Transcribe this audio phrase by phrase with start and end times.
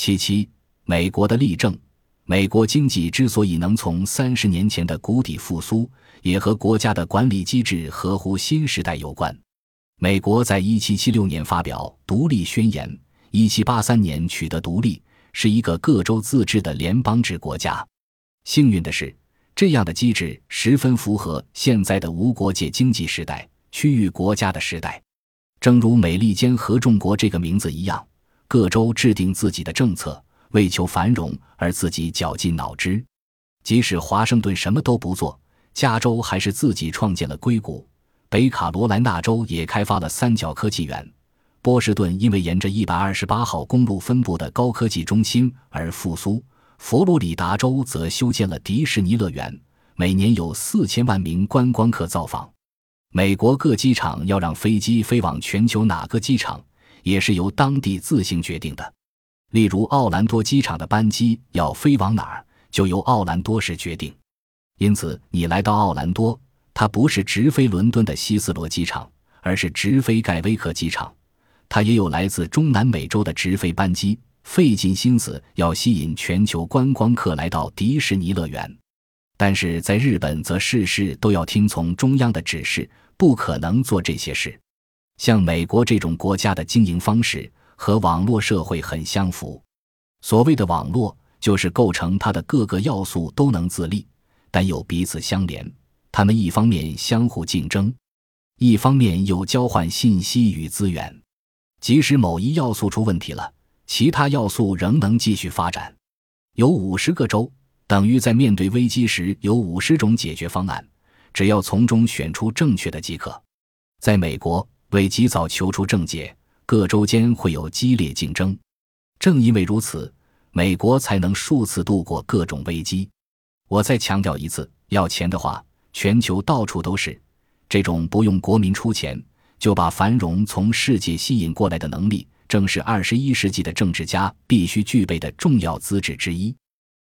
[0.00, 0.48] 其七，
[0.84, 1.76] 美国的例证。
[2.24, 5.90] 美国经济之所以能从三十年前的谷底复苏，
[6.22, 9.36] 也和国家的管理机制合乎新时代有关。
[9.98, 12.96] 美国在一七七六年发表独立宣言，
[13.32, 17.84] 一七八三年取得独立，是一个各州自治的联邦制国家。
[18.44, 19.12] 幸运的是，
[19.56, 25.02] 这样的机制十分符合现在的无国界经济时代、区域国家的时代。
[25.58, 28.06] 正如美利坚合众国这个名字一样，
[28.48, 30.20] 各州制定自己的政策。
[30.52, 33.04] 为求繁荣而自己绞尽脑汁，
[33.62, 35.38] 即使华盛顿什么都不做，
[35.74, 37.86] 加州还是自己创建了硅谷，
[38.30, 41.06] 北卡罗来纳州也开发了三角科技园，
[41.60, 46.42] 波士顿因为沿着一百二十八号公路分布的高科技中心而复苏，
[46.78, 49.54] 佛罗里达州则修建了迪士尼乐园，
[49.96, 52.50] 每年有四千万名观光客造访。
[53.12, 56.58] 美国各机场要让飞机飞往全球哪个机场，
[57.08, 58.94] 也是由当地自行决定的。
[59.52, 64.14] 例如，奥兰多机场的班机要飞往哪儿，就由奥兰多市决定。
[64.78, 66.38] 因此，你来到奥兰多，
[66.74, 69.10] 它不是直飞伦敦的希斯罗机场，
[69.40, 71.12] 而是直飞盖威克机场。
[71.68, 78.78] 它也有来自中南美洲的直飞班机，费尽心思要吸引全球观光客来到迪士尼乐园。
[79.36, 84.58] 但是在日本，则事事都要听从中央的指示，不可能做这些事。
[85.18, 87.52] 像美国这种国家的经营方式。
[87.80, 89.62] 和网络社会很相符。
[90.20, 94.04] 所谓的网络，就是构成它的各个要素都能自立，
[94.50, 95.72] 但又彼此相连。
[96.10, 97.94] 它们一方面相互竞争，
[98.58, 101.22] 一方面又交换信息与资源。
[101.80, 103.54] 即使某一要素出问题了，
[103.86, 105.94] 其他要素仍能继续发展。
[106.56, 107.48] 有五十个州，
[107.86, 110.84] 等于在面对危机时有五十种解决方案，
[111.32, 113.40] 只要从中选出正确的即可。
[114.00, 116.34] 在美国，为及早求出症结。
[116.66, 118.54] 各州间会有激烈竞争，
[119.18, 120.12] 正因为如此，
[120.50, 123.08] 美国才能数次度过各种危机。
[123.68, 127.18] 我再强调一次，要钱的话，全球到处都是。
[127.70, 129.18] 这种不用国民出钱
[129.58, 136.54] 就把繁荣从世界吸引过来的能力，正是二十一世纪的政治家必须具备的重要资质之一。